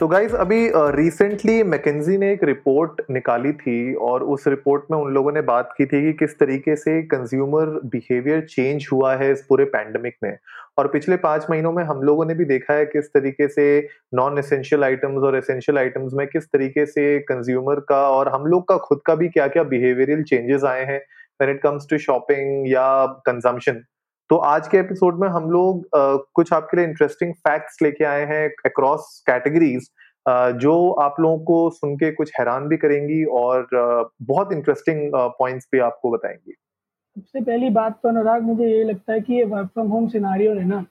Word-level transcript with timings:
तो 0.00 0.06
गाइज़ 0.08 0.34
अभी 0.36 0.70
रिसेंटली 0.96 1.62
मैकेजी 1.62 2.16
ने 2.18 2.30
एक 2.32 2.42
रिपोर्ट 2.44 3.00
निकाली 3.10 3.52
थी 3.52 3.94
और 4.08 4.22
उस 4.24 4.46
रिपोर्ट 4.48 4.84
में 4.90 4.96
उन 4.98 5.12
लोगों 5.14 5.32
ने 5.32 5.40
बात 5.42 5.72
की 5.78 5.86
थी 5.86 6.02
कि 6.02 6.12
किस 6.18 6.38
तरीके 6.38 6.76
से 6.76 7.02
कंज्यूमर 7.04 7.80
बिहेवियर 7.84 8.44
चेंज 8.50 8.86
हुआ 8.92 9.14
है 9.16 9.30
इस 9.32 9.44
पूरे 9.48 9.64
पैंडमिक 9.64 10.16
में। 10.22 10.36
और 10.78 10.88
पिछले 10.88 11.16
पाँच 11.16 11.46
महीनों 11.50 11.72
में 11.72 11.82
हम 11.84 12.02
लोगों 12.02 12.26
ने 12.26 12.34
भी 12.34 12.44
देखा 12.44 12.74
है 12.74 12.86
किस 12.86 13.08
तरीके 13.08 13.48
से 13.48 13.66
नॉन 14.14 14.38
एसेंशियल 14.38 14.84
आइटम्स 14.84 15.24
और 15.24 15.36
एसेंशियल 15.36 15.78
आइटम्स 15.78 16.14
में 16.14 16.26
किस 16.26 16.44
तरीके 16.44 16.86
से 16.86 17.18
कंज्यूमर 17.28 17.80
का 17.88 18.08
और 18.10 18.28
हम 18.28 18.46
लोग 18.46 18.68
का 18.68 18.76
खुद 18.78 19.00
का 19.06 19.14
भी 19.14 19.28
क्या 19.28 19.48
क्या 19.48 19.62
बिहेवियरल 19.64 20.22
चेंजेस 20.22 20.64
आए 20.64 20.84
हैं 20.84 20.98
when 21.40 21.50
it 21.50 21.62
comes 21.62 21.86
to 21.90 21.98
shopping 21.98 22.72
या 22.72 22.88
कंजम्पशन 23.26 23.84
तो 24.30 24.36
आज 24.36 24.66
के 24.68 24.78
एपिसोड 24.78 25.20
में 25.20 25.28
हम 25.28 25.50
लोग 25.50 25.84
uh, 25.96 26.18
कुछ 26.34 26.52
आपके 26.52 26.76
लिए 26.76 26.86
इंटरेस्टिंग 26.86 27.32
फैक्ट्स 27.34 27.76
लेके 27.82 28.04
आए 28.04 28.24
हैं 28.26 28.48
अक्रॉस 28.66 29.22
कैटेगरीज 29.26 29.86
uh, 30.28 30.50
जो 30.52 30.90
आप 30.92 31.20
लोगों 31.20 31.38
को 31.44 31.70
सुन 31.70 31.94
के 31.96 32.10
कुछ 32.12 32.32
हैरान 32.38 32.66
भी 32.68 32.76
करेंगी 32.76 33.22
और 33.24 33.62
uh, 33.62 34.08
बहुत 34.22 34.52
इंटरेस्टिंग 34.52 35.10
पॉइंट्स 35.38 35.68
भी 35.72 35.78
आपको 35.78 36.10
बताएँगी। 36.10 36.52
सबसे 36.52 37.40
पहली 37.40 37.70
बात 37.70 37.98
तो 38.02 38.08
अनुराग 38.08 38.42
मुझे 38.42 38.66
ये 38.66 38.82
लगता 38.84 39.12
है 39.12 39.20
कि 39.20 39.34
ये 39.34 39.44
वर्क 39.44 39.66
फ्रॉम 39.66 39.88
होम 39.88 40.08
सिनारियो 40.08 40.54
है 40.54 40.64
ना। 40.64 40.84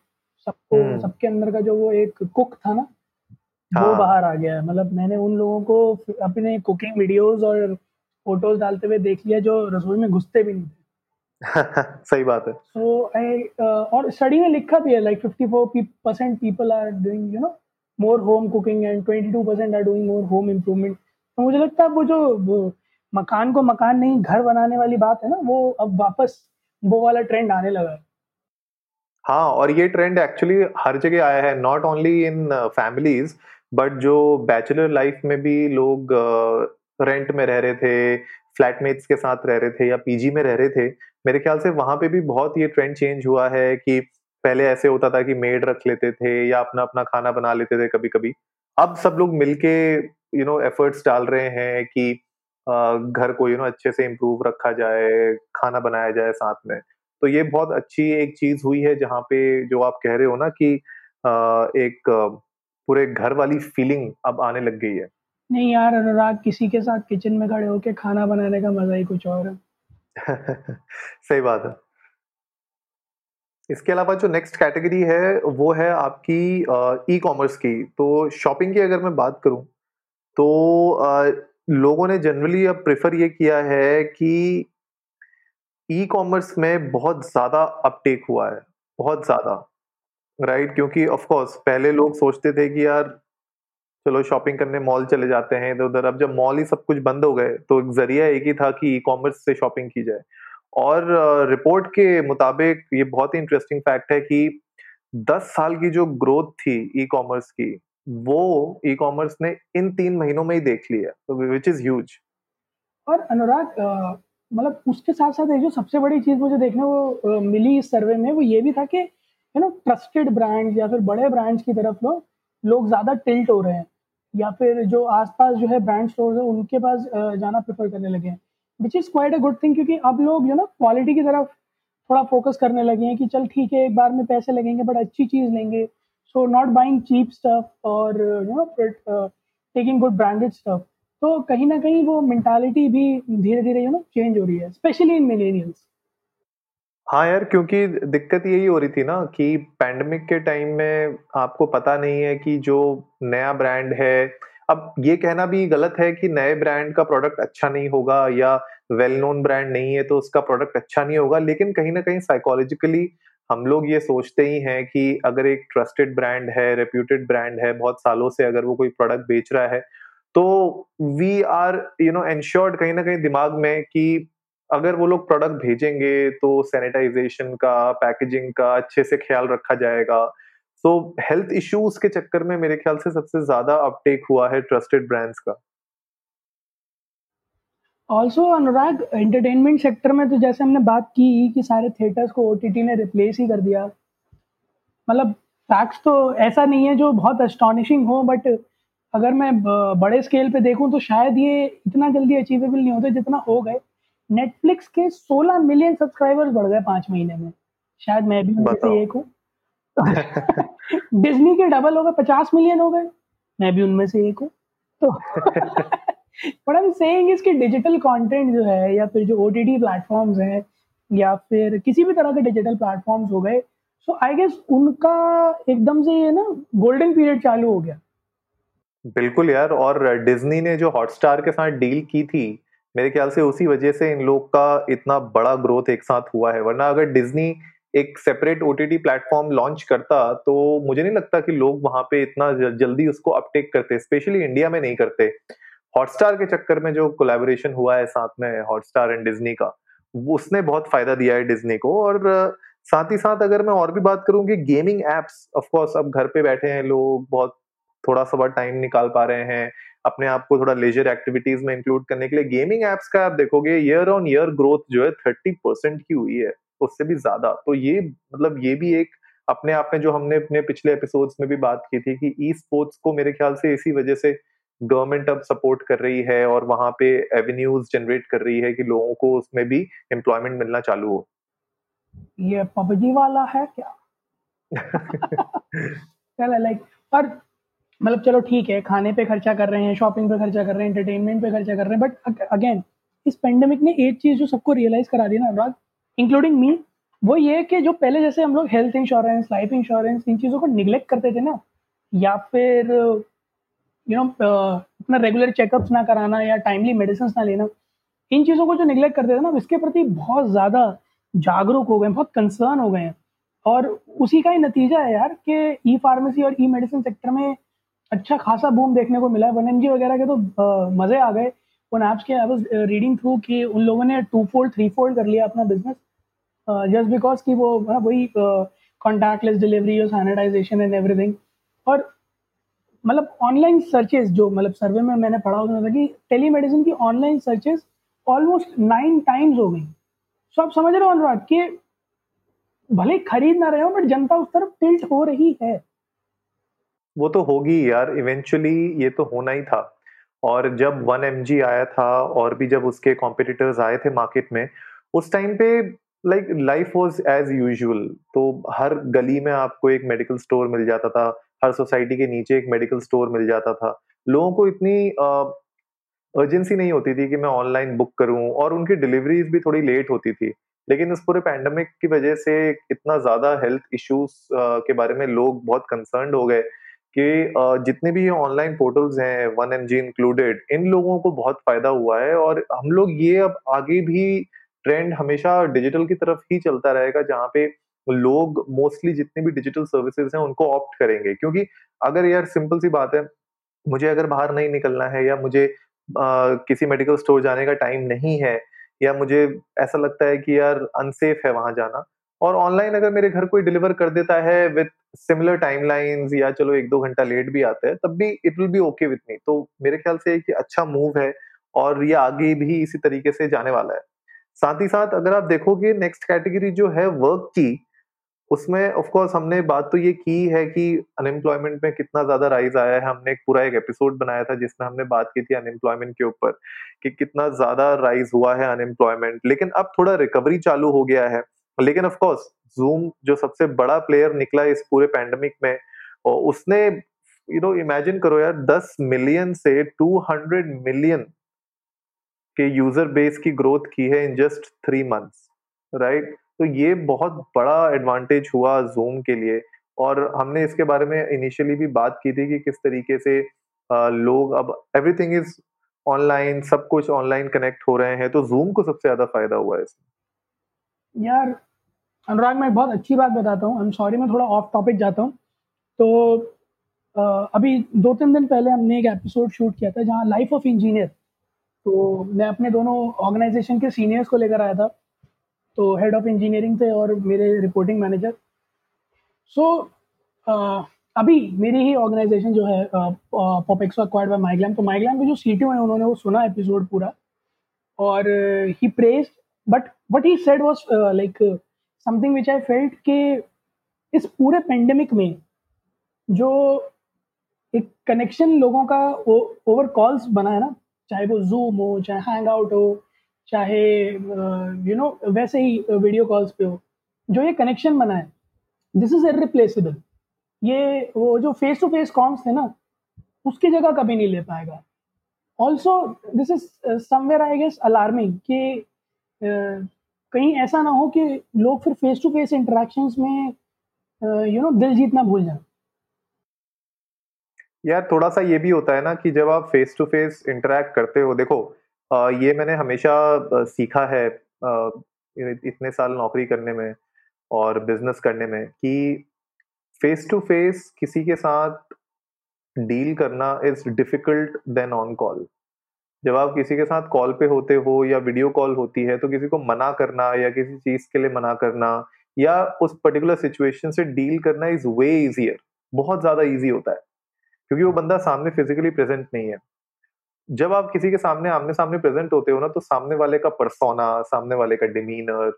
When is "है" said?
4.55-4.66, 12.48-12.54, 14.93-14.99, 21.84-21.90, 25.24-25.29, 27.91-28.05, 31.44-31.60, 43.50-43.76, 58.82-58.96, 64.96-65.08, 69.47-69.57, 71.66-71.75, 75.01-75.39, 75.73-75.89, 83.63-84.03, 88.49-88.61, 104.12-104.19, 125.67-125.79, 126.35-126.41, 133.73-133.85, 144.57-144.69, 152.22-152.35, 153.94-154.28, 156.00-156.12, 159.96-160.03, 166.50-166.73, 167.59-167.73, 169.67-169.79, 184.50-184.61, 196.87-196.96, 218.64-218.96, 236.53-236.61, 247.96-248.05, 251.35-251.43, 265.04-265.12, 266.36-266.51, 276.21-276.45, 278.59-278.74, 283.44-283.65, 288.70-288.80, 315.00-315.14, 319.48-319.54, 345.62-345.75, 382.21-382.36, 393.15-393.25, 395.07-395.25, 398.42-398.59, 400.25-400.38, 401.45-401.51, 404.44-404.68, 407.88-407.95, 411.19-411.33, 413.94-414.01, 416.89-417.07, 420.50-420.65, 422.94-423.01, 428.56-428.68, 431.30-431.42, 444.10-444.24, 459.78-459.84, 482.66-482.88, 500.52-500.59, 508.16-508.31, 528.96-529.01, 534.07-534.25, 549.05-549.17, 556.91-556.97, 559.50-559.57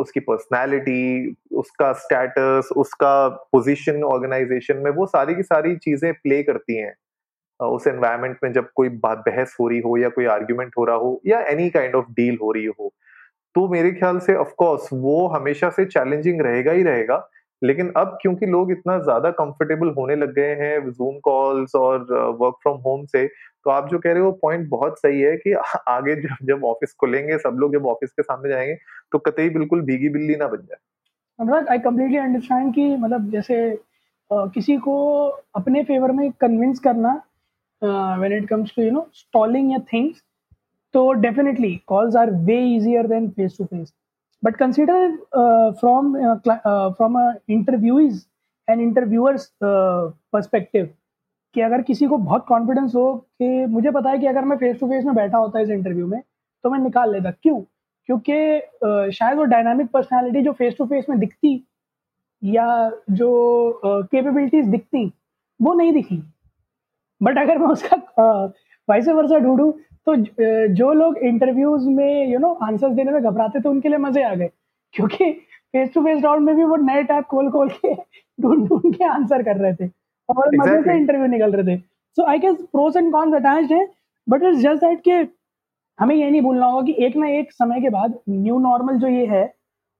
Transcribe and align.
उसकी 0.00 0.20
पर्सनैलिटी 0.20 1.36
उसका 1.58 1.92
स्टेटस 1.94 2.68
उसका 2.76 3.28
पोजीशन 3.52 4.02
ऑर्गेनाइजेशन 4.04 4.76
में 4.76 4.90
वो 4.92 5.06
सारी 5.06 5.34
की 5.34 5.42
सारी 5.44 5.76
चीज़ें 5.78 6.12
प्ले 6.14 6.42
करती 6.42 6.76
हैं। 6.76 6.94
उस 7.60 7.86
एनवायरमेंट 7.86 8.38
में 8.44 8.52
जब 8.52 8.68
कोई 8.74 8.88
बहस 8.88 9.56
हो 9.60 9.68
रही 9.68 9.78
हो 9.78 9.96
या 9.96 10.08
कोई 10.08 10.24
आर्ग्यूमेंट 10.26 10.72
हो 10.78 10.84
रहा 10.84 10.96
हो 10.96 11.20
या 11.26 11.40
एनी 11.40 11.70
काइंड 11.70 11.94
ऑफ़ 11.94 12.06
डील 12.10 12.38
हो 12.42 12.52
रही 12.52 12.64
हो 12.64 12.92
तो 13.54 13.68
मेरे 13.68 13.92
ख्याल 13.92 14.18
से 14.18 14.34
ऑफ़ 14.34 14.52
कोर्स 14.56 14.88
वो 14.92 15.26
हमेशा 15.28 15.70
से 15.70 15.84
चैलेंजिंग 15.84 16.40
रहेगा 16.40 16.72
ही 16.72 16.82
रहेगा। 16.82 17.30
लेकिन 17.64 17.92
अब 17.96 18.18
क्योंकि 18.22 18.46
लोग 18.46 18.70
इतना 18.70 18.98
ज़्यादा 18.98 19.30
कंफर्टेबल 19.30 19.88
होने 19.88 20.16
लग 20.16 20.34
गए 20.34 20.54
हैं 20.54 20.90
जूम 20.90 21.18
कॉल्स 21.18 21.74
और 21.74 21.98
वर्क 22.40 22.54
फ्रॉम 22.62 22.76
होम 22.76 23.04
से 23.04 23.26
तो 23.26 23.70
आप 23.70 23.88
जो 23.88 23.98
कह 23.98 24.12
रहे 24.12 24.22
हो 24.22 24.32
पॉइंट 24.32 24.68
बहुत 24.68 24.98
सही 24.98 25.20
है 25.20 25.36
कि 25.36 25.52
आगे 25.88 26.16
जब 26.16 26.46
जब 26.46 26.64
ऑफ़िस 26.64 26.94
खुलेंगे, 27.00 27.38
सब 27.38 27.56
लोग 27.58 27.72
जब 27.72 27.86
ऑफ़िस 27.86 28.10
के 28.10 28.22
सामने 28.22 28.48
जाएँगे 28.48 28.74
तो 29.12 29.18
कतई 29.18 29.48
बिल्कुल 29.48 29.82
भीगी 29.82 30.08
बिल्ली 30.08 30.36
ना 30.36 30.46
बन 30.46 30.56
जाए। 30.56 30.78
अनुराग 31.40 31.68
आई 31.68 31.78
कम्प्लीटली 31.78 32.16
अंडरस्टैंड 32.16 32.74
कि 32.74 32.96
मतलब 32.96 33.30
जैसे 33.30 33.78
किसी 34.32 34.76
को 34.76 35.26
अपने 35.56 35.84
फेवर 35.84 36.12
में 36.12 36.30
कन्विंस 36.32 36.78
करना 36.78 37.22
when 37.82 38.32
it 38.32 38.48
comes 38.48 38.74
to 38.76 38.82
you 38.82 38.90
know 38.90 39.06
stalling 39.14 39.72
या 39.72 39.78
थिंग्स 39.92 40.22
तो 40.94 41.10
definitely 41.12 41.74
calls 41.86 42.16
are 42.16 42.30
way 42.44 42.58
easier 42.74 43.06
than 43.06 43.28
face 43.30 43.56
to 43.58 43.64
face 43.64 43.92
but 44.42 44.56
consider 44.56 45.10
from 45.80 46.14
from 46.46 47.18
interviews 47.48 48.24
and 48.68 48.80
interviewers 48.80 49.50
perspective 49.62 50.88
कि 51.54 51.60
अगर 51.60 51.82
किसी 51.82 52.06
को 52.06 52.16
बहुत 52.16 52.44
कॉन्फिडेंस 52.48 52.94
हो 52.94 53.12
कि 53.14 53.66
मुझे 53.66 53.90
पता 53.90 54.10
है 54.10 54.18
कि 54.18 54.26
अगर 54.26 54.44
मैं 54.44 54.56
फेस 54.56 54.78
टू 54.80 54.86
फेस 54.86 55.04
में 55.04 55.14
बैठा 55.14 55.38
होता 55.38 55.60
इस 55.60 55.70
इंटरव्यू 55.70 56.06
में 56.06 56.20
तो 56.64 56.70
मैं 56.70 56.78
निकाल 56.78 57.12
लेता। 57.12 57.30
क्यों? 57.30 57.60
क्योंकि 58.08 59.12
शायद 59.12 59.36
वो 59.38 59.44
डायनामिक 59.44 59.86
पर्सनालिटी 59.90 60.42
जो 60.42 60.52
फेस 60.52 60.74
टू 60.78 60.84
फेस 60.86 61.06
में 61.10 61.18
दिखती, 61.18 61.62
या 62.42 62.90
जो 63.10 63.80
कैपेबिलिटीज 63.84 64.66
दिखती, 64.68 65.04
वो 65.60 65.74
नहीं 65.74 65.92
दिखी। 65.92 66.22
बट 67.20 67.38
अगर 67.38 67.58
मैं 67.58 67.68
उसका 67.68 67.96
वैसे 68.88 69.12
वर्षा 69.12 69.38
ढूंढूं 69.38 69.70
तो 70.06 70.14
जो 70.74 70.92
लोग 70.92 71.18
इंटरव्यूज़ 71.18 71.88
में 71.88 72.32
यू 72.32 72.38
नो 72.38 72.52
आंसर्स 72.62 72.92
देने 72.94 73.12
में 73.12 73.22
घबराते 73.22 73.60
थे 73.60 73.68
उनके 73.68 73.88
लिए 73.88 73.98
मज़े 73.98 74.22
आ 74.22 74.34
गए। 74.34 74.50
क्योंकि 74.94 75.30
फेस 75.32 75.92
टू 75.94 76.02
फेस 76.04 76.22
राउंड 76.24 76.44
में 76.46 76.54
भी 76.56 76.64
वो 76.64 76.76
नए 76.76 77.02
टैप 77.04 77.24
खोल 77.30 77.50
खोल 77.50 77.68
के 77.68 77.94
ढूंढ 78.42 78.66
ढूंढ 78.68 78.94
के 78.94 79.04
आंसर 79.04 79.42
कर 79.42 79.56
रहे 79.56 79.74
थे 79.74 79.88
और 80.28 80.36
exactly. 80.36 80.60
मज़े 80.60 80.82
से 80.82 80.96
इंटरव्यू 80.98 81.26
निकल 81.26 81.52
रहे 81.52 81.76
थे। 81.76 81.80
So 82.18 82.26
I 82.26 82.38
guess 82.38 82.56
pros 82.72 82.96
and 82.96 83.12
cons 83.12 83.34
attached 83.34 83.72
है 83.72 83.86
बट 84.26 84.42
इट्स 84.42 84.58
जस्ट 84.58 84.84
दैट 84.84 85.00
कि 85.00 85.26
हमें 85.98 86.14
ये 86.16 86.30
नहीं 86.30 86.42
भूलना 86.42 86.66
होगा 86.66 86.82
कि 86.86 86.94
एक 87.06 87.16
ना 87.16 87.28
एक 87.28 87.52
समय 87.52 87.80
के 87.80 87.90
बाद 87.90 88.18
न्यू 88.28 88.58
नॉर्मल 88.60 88.98
जो 88.98 89.08
ये 89.08 89.26
है 89.26 89.44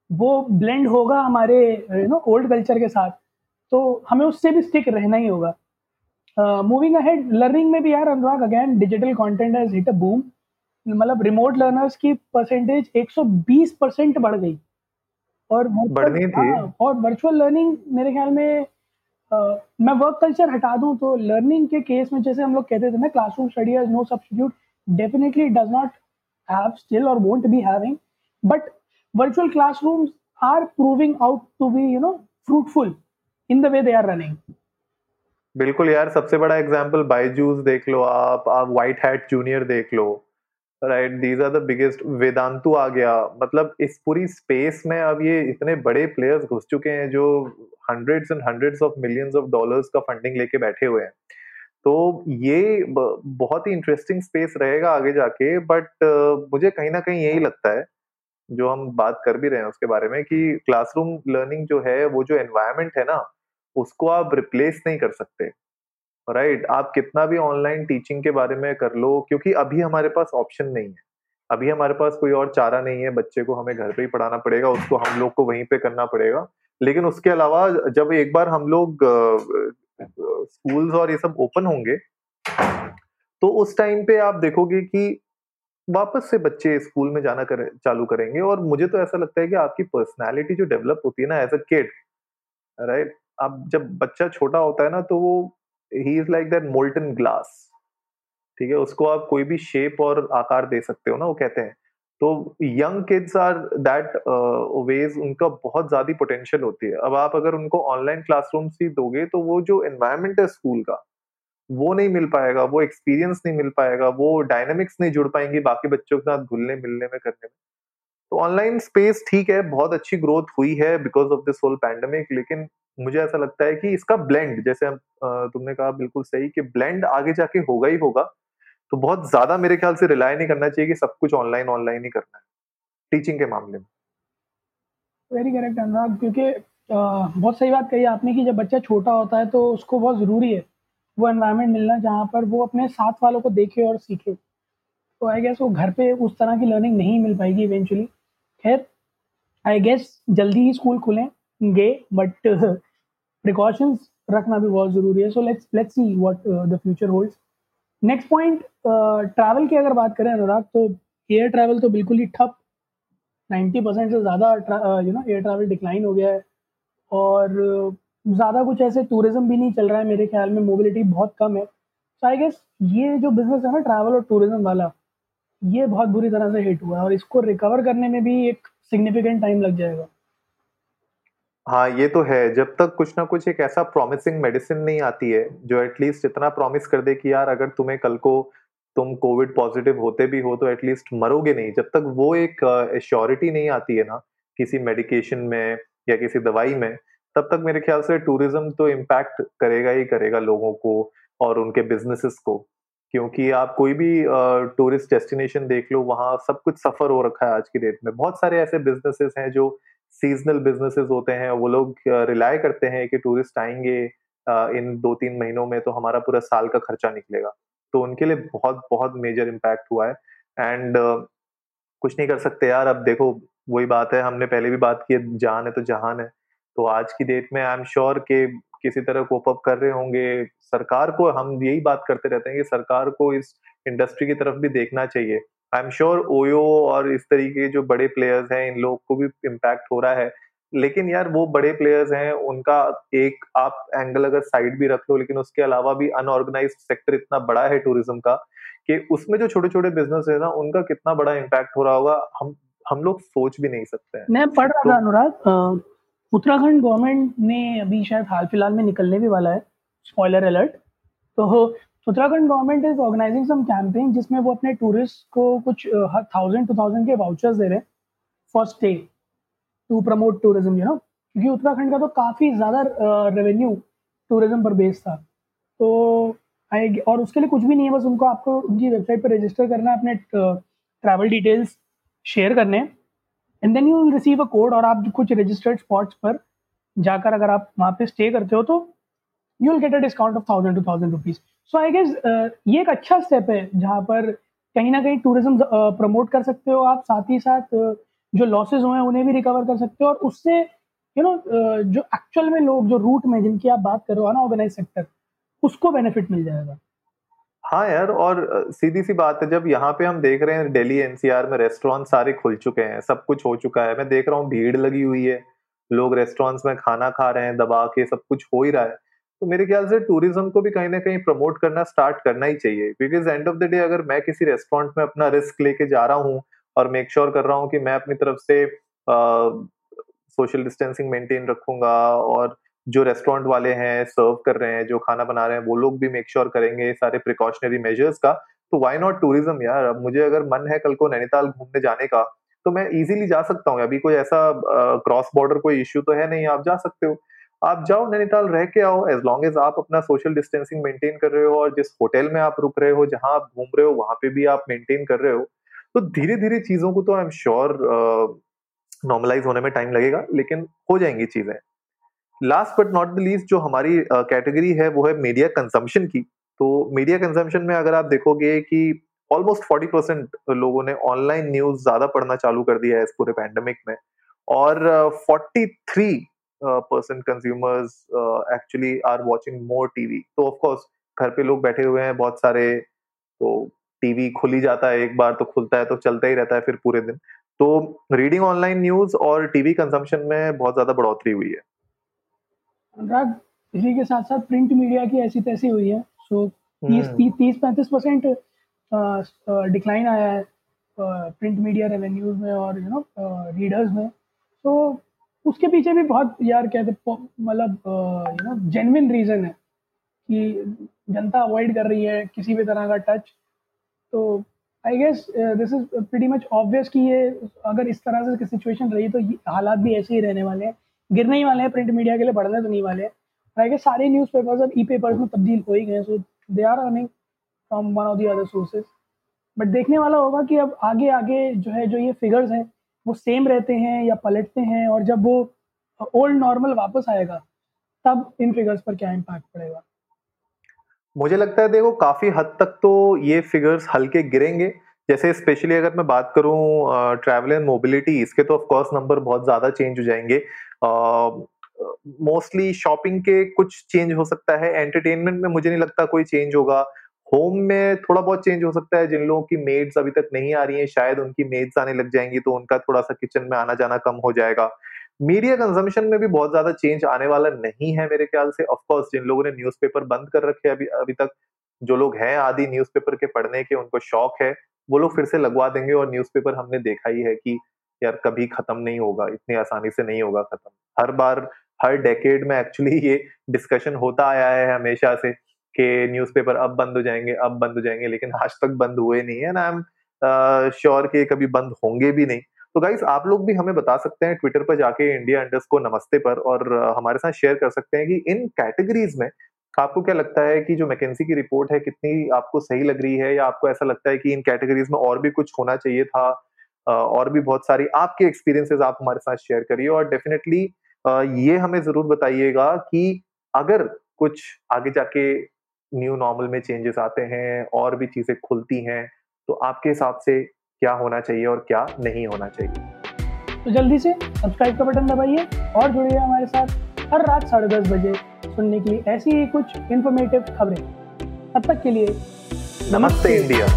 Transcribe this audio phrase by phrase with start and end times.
[0.09, 1.59] वो ब्लेंड होगा हमारे
[1.91, 3.11] यू नो ओल्ड कल्चर के साथ।
[3.71, 5.53] तो हमें उससे भी स्टिक रहना ही होगा।
[6.37, 10.23] मूविंग अहेड लर्निंग में भी यार Anurag again digital content has hit a boom
[10.85, 14.57] मतलब रिमोट लर्नर्स की परसेंटेज 120 परसेंट बढ़ गई।
[15.51, 18.65] और बढ़नी थी। हाँ, और वर्चुअल लर्निंग मेरे ख्याल में
[19.31, 22.97] मैं वर्क कल्चर हटा दूँ तो लर्निंग के केस में जैसे हम लोग कहते थे
[22.97, 24.53] ना classroom study has no substitute
[24.87, 25.89] definitely does not
[26.49, 27.95] have still और won't be having
[28.43, 28.69] but
[29.13, 30.09] virtual classrooms
[30.43, 32.11] are proving out to be you know
[32.47, 32.95] fruitful
[33.49, 34.35] in the way they are running
[35.57, 40.05] बिल्कुल यार, सबसे बड़ा एग्ज़ाम्पल बायजूस देख लो आप आप white hat junior देख लो
[40.81, 45.39] right these are the biggest Vedantu आ गया। मतलब इस पूरी स्पेस में अब ये
[45.49, 47.23] इतने बड़े प्लेयर्स घुस चुके हैं जो
[47.89, 51.11] hundreds and hundreds of millions of dollars का फंडिंग लेके बैठे हुए हैं।
[51.85, 55.89] तो ये बहुत ही इंटरेस्टिंग स्पेस रहेगा आगे जाके बट
[56.53, 57.85] मुझे कहीं ना कहीं यही लगता है,
[58.49, 62.05] जो हम बात कर भी रहे हैं उसके बारे में कि क्लासरूम लर्निंग जो है,
[62.05, 63.17] वो जो एनवायरमेंट है ना
[63.77, 65.45] उसको आप रिप्लेस नहीं कर सकते।
[66.27, 66.71] Right right?
[66.71, 70.65] आप कितना भी ऑनलाइन टीचिंग के बारे में कर लो क्योंकि अभी हमारे पास ऑप्शन
[70.67, 71.05] नहीं है।
[71.49, 74.37] अभी हमारे पास कोई और चारा नहीं है बच्चे को हमें घर पे ही पढ़ाना
[74.37, 76.47] पड़ेगा उसको हम लोग को वहीं पे करना पड़ेगा।
[76.81, 79.03] लेकिन उसके अलावा जब एक बार हम लोग
[80.01, 81.95] स्कूल्स और ये सब ओपन होंगे
[83.41, 85.19] तो उस टाइम पे आप देखोगे कि
[85.87, 89.47] वापस से बच्चे स्कूल में जाना कर, चालू करेंगे। और मुझे तो ऐसा लगता है
[89.47, 91.89] कि आपकी पर्सनैलिटी जो डेवलप होती है ना एज अ किड
[92.77, 95.33] राइट अब जब बच्चा छोटा होता है ना तो वो
[95.91, 97.63] ही is like that molten glass
[98.57, 98.75] ठीक है?
[98.77, 101.75] उसको आप कोई भी शेप और आकार दे सकते हो ना, वो कहते हैं।
[102.21, 104.13] तो young kids are that
[104.87, 109.25] ways उनका बहुत ज़्यादा पोटेंशियल होती है। अब आप अगर उनको ऑनलाइन क्लासरूम ही दोगे
[109.27, 111.03] तो वो जो एनवायरमेंट है स्कूल का,
[111.69, 115.87] वो नहीं मिल पाएगा, वो एक्सपीरियंस नहीं मिल पाएगा, वो डायनेमिक्स नहीं जुड़ पाएँगी बाकी
[115.89, 117.49] बच्चों के साथ घुलने मिलने में, करने में।
[118.31, 122.27] तो ऑनलाइन स्पेस ठीक है, बहुत अच्छी ग्रोथ हुई है because of this whole pandemic
[122.33, 122.67] लेकिन
[122.97, 124.89] मुझे ऐसा लगता है कि इसका ब्लेंड जैसे
[125.49, 128.23] तुमने कहा बिल्कुल सही कि ब्लेंड आगे जाके होगा ही होगा
[128.91, 132.03] तो बहुत ज़्यादा मेरे ख्याल से रिलाय नहीं करना चाहिए कि सब कुछ ऑनलाइन ऑनलाइन
[132.03, 132.43] ही करना है
[133.11, 133.85] टीचिंग के मामले में।
[135.31, 136.53] वेरी करेक्ट अनुराग, क्योंकि
[136.89, 140.51] बहुत सही बात कही आपने कि जब बच्चा छोटा होता है तो उसको बहुत ज़रूरी
[140.53, 140.63] है,
[141.17, 145.41] वो एनवायरनमेंट मिलना जहाँ पर वो अपने साथ वालों को देखे और सीखे। तो आई
[145.41, 148.05] गेस वो घर पे उस तरह की लर्निंग नहीं मिल पाएगी इवेंचुअली
[148.63, 148.85] खैर
[149.65, 152.47] आई गेस जल्दी ही स्कूल खुलेंगे बट
[153.47, 157.35] प्रिकॉशंस रखना भी बहुत ज़रूरी है। So let's let's see what the future holds
[158.03, 160.87] next point travel की अगर बात करें अनुराग तो
[161.29, 162.53] एयर ट्रैवल तो बिल्कुल ही ठप।
[163.49, 164.51] 90 परसेंट से ज़्यादा
[165.01, 166.41] you know air travel decline हो गया है।
[167.11, 167.49] और
[168.25, 171.57] ज़्यादा कुछ ऐसे टूरिज़्म भी नहीं चल रहा है मेरे ख्याल में। मोबिलिटी बहुत कम
[171.57, 174.91] है। सो आई गेस ये जो बिज़नेस है ना ट्रैवल और टूरिज़्म वाला,
[175.61, 178.67] ये बहुत बुरी तरह से हिट हुआ है। और इसको रिकवर करने में भी एक
[178.91, 180.07] सिग्निफिकेंट टाइम लग जाएगा।
[181.67, 185.29] हाँ, ये तो है। जब तक कुछ ना कुछ एक ऐसा प्रॉमिसिंग मेडिसिन नहीं आती
[185.31, 188.31] है, जो एटलीस्ट इतना प्रॉमिस कर दे कि यार अगर तुम्हें कल को
[188.95, 192.63] तुम कोविड पॉज़िटिव होते भी हो तो एटलीस्ट मरोगे नहीं। जब तक वो एक
[192.95, 194.17] एश्योरिटी नहीं आती है ना,
[194.59, 195.77] किसी मेडिकेशन में
[196.09, 196.95] या किसी दवाई में,
[197.35, 201.81] तब तक मेरे ख्याल से टूरिज़्म तो इम्पैक्ट करेगा ही करेगा लोगों को और उनके
[201.89, 202.57] बिज़नेसेस को।
[203.13, 204.23] क्योंकि आप कोई भी
[204.77, 208.15] टूरिस्ट डेस्टिनेशन देख लो, वहाँ सब कुछ सफ़र हो रखा है आज की डेट में।
[208.15, 209.69] बहुत सारे ऐसे बिज़नेसेस हैं जो
[210.13, 213.97] सीज़नल बिज़नेसेस होते हैं, वो लोग रिलाय करते हैं कि टूरिस्ट आएँगे
[214.77, 217.49] इन 2-3 महीनों में तो हमारा पूरा साल का खर्चा निकलेगा।
[217.93, 220.13] तो उनके लिए बहुत-बहुत मेजर इम्पैक्ट हुआ है
[220.57, 220.97] एंड
[222.01, 223.31] कुछ नहीं कर सकते यार अब देखो
[223.69, 226.27] वही बात है हमने पहले भी बात की है जान है तो जहान है।
[226.77, 228.45] तो आज की डेट में आई एम श्योर कि
[228.83, 232.57] किसी तरह कोप अप कर रहे होंगे। सरकार को हम यही बात करते रहते हैं
[232.59, 233.53] कि सरकार को इस
[233.87, 235.39] इंडस्ट्री की तरफ़ भी देखना चाहिए।
[235.75, 239.15] आई एम श्योर ओयो और इस तरीके के जो बड़े प्लेयर्स हैं, इन लोग को
[239.15, 240.33] भी इम्पैक्ट हो रहा है।
[240.75, 245.17] लेकिन यार वो बड़े प्लेयर्स हैं, उनका एक आप एंगल अगर साइड भी रख लो,
[245.17, 248.35] लेकिन उसके अलावा भी अनऑर्गनाइज्ड सेक्टर इतना बड़ा है टूरिज़्म का,
[248.87, 252.55] कि उसमें जो छोटे-छोटे बिज़नेस है ना, उनका कितना बड़ा इम्पैक्ट हो रहा होगा, हम
[252.85, 255.81] हम लोग सोच भी नहीं सकते हैं। मैं पढ़ रहा तो था अनुराग
[256.33, 259.61] उत्तराखंड गवर्नमेंट ने अभी शायद हाल-फिलहाल में निकलने भी वाला है,
[260.03, 260.71] स्पॉइलर अलर्ट।
[261.37, 261.75] तो
[262.07, 267.05] Uttarakhand government is organising some campaign जिसमें वो अपने टूरिस्ट को कुछ अ, ह 1000-2000
[267.05, 267.85] के वाउचर्स दे रहे हैं,
[268.55, 268.93] for stay,
[269.89, 272.83] to promote tourism you know क्योंकि उत्तराखंड का तो काफ़ी ज़्यादा
[273.35, 273.73] रेवेन्यू
[274.29, 275.15] टूरिज़्म पर बेस्ड था।
[275.79, 276.37] तो
[276.71, 279.67] आई और उसके लिए कुछ भी नहीं है, बस उनको आपको उनकी वेबसाइट पर रजिस्टर
[279.69, 281.77] करना है, अपने ट्रैवल डिटेल्स
[282.25, 282.77] शेयर करने
[283.63, 286.39] and then you receive a code और आप कुछ रजिस्टर्ड स्पॉट्स पर
[286.97, 288.93] जाकर अगर आप वहाँ पे स्टे करते हो, तो
[289.59, 291.39] you will get a discount of thousand two thousand rupees.
[291.73, 292.15] So I guess
[292.67, 295.57] ये एक अच्छा स्टेप है, जहाँ पर कहीं ना कहीं टूरिज़्म
[295.97, 297.75] प्रमोट कर सकते हो आप, साथ ही साथ
[298.33, 301.35] जो लॉसेज हुए हैं, उन्हें भी रिकवर कर सकते हो और उससे यू नो
[301.83, 305.05] जो एक्चुअल में लोग जो रूट में जिनकी आप बात कर रहे हो अनऑर्गनाइज्ड सेक्टर,
[305.63, 306.77] उसको बेनिफिट मिल जाएगा।
[307.63, 311.49] हाँ यार और सीधी-सी बात है जब यहाँ पे हम देख रहे हैं दिल्ली एनसीआर
[311.49, 314.49] में रेस्टोरेंट सारे खुल चुके हैं, सब कुछ हो चुका है। मैं देख रहा हूँ
[314.49, 315.43] भीड़ लगी हुई है,
[315.91, 318.97] लोग रेस्टोरेंट्स में खाना खा रहे हैं दबा के, सब कुछ हो ही रहा है।
[319.41, 322.55] तो मेरे ख्याल से टूरिज़्म को भी कहीं ना कहीं प्रमोट करना स्टार्ट करना ही
[322.55, 326.05] चाहिए because end of the day अगर मैं किसी रेस्टोरेंट में अपना रिस्क लेके जा
[326.05, 326.41] रहा हूँ
[326.77, 328.65] और मेक श्योर sure कर रहा हूँ कि मैं अपनी तरफ़ से
[330.37, 332.55] सोशल डिस्टेंसिंग मेंटेन रखूँगा और
[332.87, 335.99] जो रेस्टोरेंट वाले हैं, सर्व कर रहे हैं, जो खाना बना रहे हैं, वो लोग
[335.99, 338.31] भी मेक श्योर sure करेंगे सारे प्रिकॉशनरी मेजर्स का,
[338.73, 339.85] तो वाई नॉट टूरिज़्म यार?
[339.85, 342.23] अब मुझे अगर मन है कल को नैनीताल घूमने जाने का,
[342.65, 344.39] तो मैं ईज़िली जा सकता हूँ। अभी कोई ऐसा
[345.05, 347.15] क्रॉस बॉर्डर कोई इश्यू तो है नहीं, आप जा सकते हो।
[347.61, 351.31] आप जाओ नैनीताल रह के आओ, एज़ लॉन्ग एज़ आप अपना सोशल डिस्टेंसिंग मेंटेन कर
[351.31, 353.93] रहे हो और जिस होटल में आप रुक रहे हो, जहाँ आप घूम रहे हो,
[353.93, 355.43] वहाँ पे भी आप मेंटेन कर रहे हो,
[355.93, 357.77] तो धीरे-धीरे चीज़ों को तो आई एम श्योर
[359.05, 361.53] नॉर्मलाइज़ होने में टाइम लगेगा, लेकिन हो जाएँगी चीज़ें।
[362.41, 366.21] Last but not the least जो हमारी कैटेगरी है वो है मीडिया कंज़म्पशन की।
[366.59, 372.05] तो मीडिया कंज़म्पशन में अगर आप देखोगे कि ऑलमोस्ट 40% लोगों ने ऑनलाइन न्यूज़ ज़्यादा
[372.07, 373.95] पढ़ना चालू कर दिया है इस पूरे पैंडमिक में
[374.47, 374.79] और
[375.21, 378.05] 43 अ, percent consumers
[378.53, 380.19] actually are watching more TV.
[380.37, 380.85] तो ऑफ़ कोर्स
[381.17, 383.69] घर पे लोग बैठे हुए हैं बहुत सारे, तो
[384.01, 386.61] टीवी खुल ही जाता है एक बार तो खुलता है तो चलता ही रहता है
[386.61, 387.15] फिर पूरे दिन।
[387.59, 387.67] तो
[388.13, 391.61] रीडिंग ऑनलाइन न्यूज़ और टीवी कंज़म्पशन में बहुत ज़्यादा बढ़ोतरी हुई है।
[392.97, 393.33] अनुराग,
[393.73, 398.35] इसी के साथ-साथ प्रिंट मीडिया की ऐसी-तैसी हुई है। सो 30 हुँ। ती 30-35% अ
[398.91, 400.43] अ, डिक्लाइन आया है
[400.97, 403.05] प्रिंट मीडिया रेवेन्यूज़ में और यू नो
[403.57, 404.73] रीडर्स में। तो
[405.47, 406.91] उसके पीछे भी बहुत यार कहते
[407.41, 409.55] मतलब यू नो जेनविन रीज़न है
[410.29, 410.75] कि
[411.09, 413.33] जनता अवॉइड कर रही है किसी भी तरह का टच।
[414.13, 414.43] तो
[414.85, 417.27] I guess this is pretty much obvious कि ये
[417.65, 419.19] अगर इस तरह से सिचुएशन रही तो
[419.51, 420.73] हालात भी ऐसे ही रहने वाले हैं।
[421.09, 423.11] गिरने ही वाले हैं प्रिंट मीडिया के लिए, बढ़ने तो नहीं वाले हैं।
[423.57, 426.17] आई गेस सारे न्यूज़ पेपर्स अब ई-पेपर्स में तब्दील हो ही गए so
[426.51, 428.83] they are earning from one of the other sources.
[429.57, 432.63] But देखने वाला होगा कि अब आगे-आगे जो है, जो ये फिगर्स हैं,
[433.07, 435.35] वो सेम रहते हैं या पलटते हैं और जब वो
[436.15, 437.37] ओल्ड नॉर्मल वापस आएगा,
[438.05, 439.81] तब इन फिगर्स पर क्या इम्पैक्ट पड़ेगा?
[441.15, 444.67] मुझे लगता है देखो काफ़ी हद तक तो ये फिगर्स हल्के गिरेंगे।
[445.09, 446.57] जैसे स्पेशली अगर मैं बात करूँ
[447.17, 450.43] ट्रैवल एंड मोबिलिटी इसके तो ऑफ़ कोर्स नंबर बहुत ज़्यादा चेंज हो जाएँगे
[452.23, 456.55] मोस्टली शॉपिंग के कुछ चेंज हो सकता है, एंटरटेनमेंट में मुझे नहीं लगता कोई चेंज
[456.55, 456.81] होगा।
[457.27, 460.53] होम में थोड़ा बहुत चेंज हो सकता है, जिन लोगों की मेड्स अभी तक नहीं
[460.55, 463.97] आ रही हैं, शायद उनकी मेड्स आने लग जाएँगी तो उनका थोड़ा-सा किचन में आना-जाना
[463.97, 464.69] कम हो जाएगा।
[465.21, 469.07] मीडिया कंज़म्पशन में भी बहुत ज़्यादा चेंज आने वाला नहीं है मेरे ख्याल से। ऑफकोर्स
[469.13, 471.29] जिन लोगों ने न्यूज़पेपर बंद कर रखे अभी अभी तक,
[471.81, 474.53] जो लोग हैं आदी न्यूज़पेपर के पढ़ने के, उनको शौक है,
[474.89, 477.57] वो लोग फिर से लगवा देंगे और न्यूज़पेपर हमने देखा ही है कि
[478.01, 481.49] यार कभी खत्म नहीं होगा, इतनी आसानी से नहीं होगा खत्म। हर बार
[481.83, 485.31] हर डेकेड में एक्चुअली ये डिस्कशन होता आया है हमेशा से
[485.77, 489.21] कि न्यूज़पेपर अब बंद हो जाएँगे, अब बंद हो जाएँगे, लेकिन आज तक बंद हुए
[489.23, 492.39] नहीं है ना आई एम श्योर कि कभी बंद होंगे भी नहीं।
[492.75, 495.79] तो गाइज़ आप लोग भी हमें बता सकते हैं ट्विटर पर जाके इंडिया अंडर्स को
[495.79, 499.29] नमस्ते पर और हमारे साथ शेयर कर सकते हैं कि इन कैटेगरीज में
[499.73, 503.15] आपको क्या लगता है कि जो मैकेंसी की रिपोर्ट है, कितनी आपको सही लग रही
[503.17, 506.03] है या आपको ऐसा लगता है कि इन कैटेगरीज में और भी कुछ होना चाहिए
[506.05, 506.29] था?
[506.87, 510.61] और भी बहुत सारी आपके एक्सपीरियंसेस आप हमारे साथ शेयर करिए और डेफिनेटली
[511.45, 513.21] ये हमें ज़रूर बताइएगा कि
[513.53, 513.83] अगर
[514.17, 515.23] कुछ आगे जाके
[515.93, 519.05] न्यू नॉर्मल में चेंजेस आते हैं और भी चीज़ें खुलती हैं
[519.49, 522.83] तो आपके हिसाब से क्या होना चाहिए और क्या नहीं होना चाहिए?
[523.63, 527.91] तो जल्दी से सब्सक्राइब का बटन दबाइए और जुड़िए हमारे साथ हर रात साढ़े दस
[527.91, 528.13] बजे
[528.45, 530.81] सुनने के लिए ऐसी ही कुछ इन्फॉर्मेटिव खबरें।
[531.53, 533.67] तब तक के लिए नमस्ते नमस्ते। इंडिया।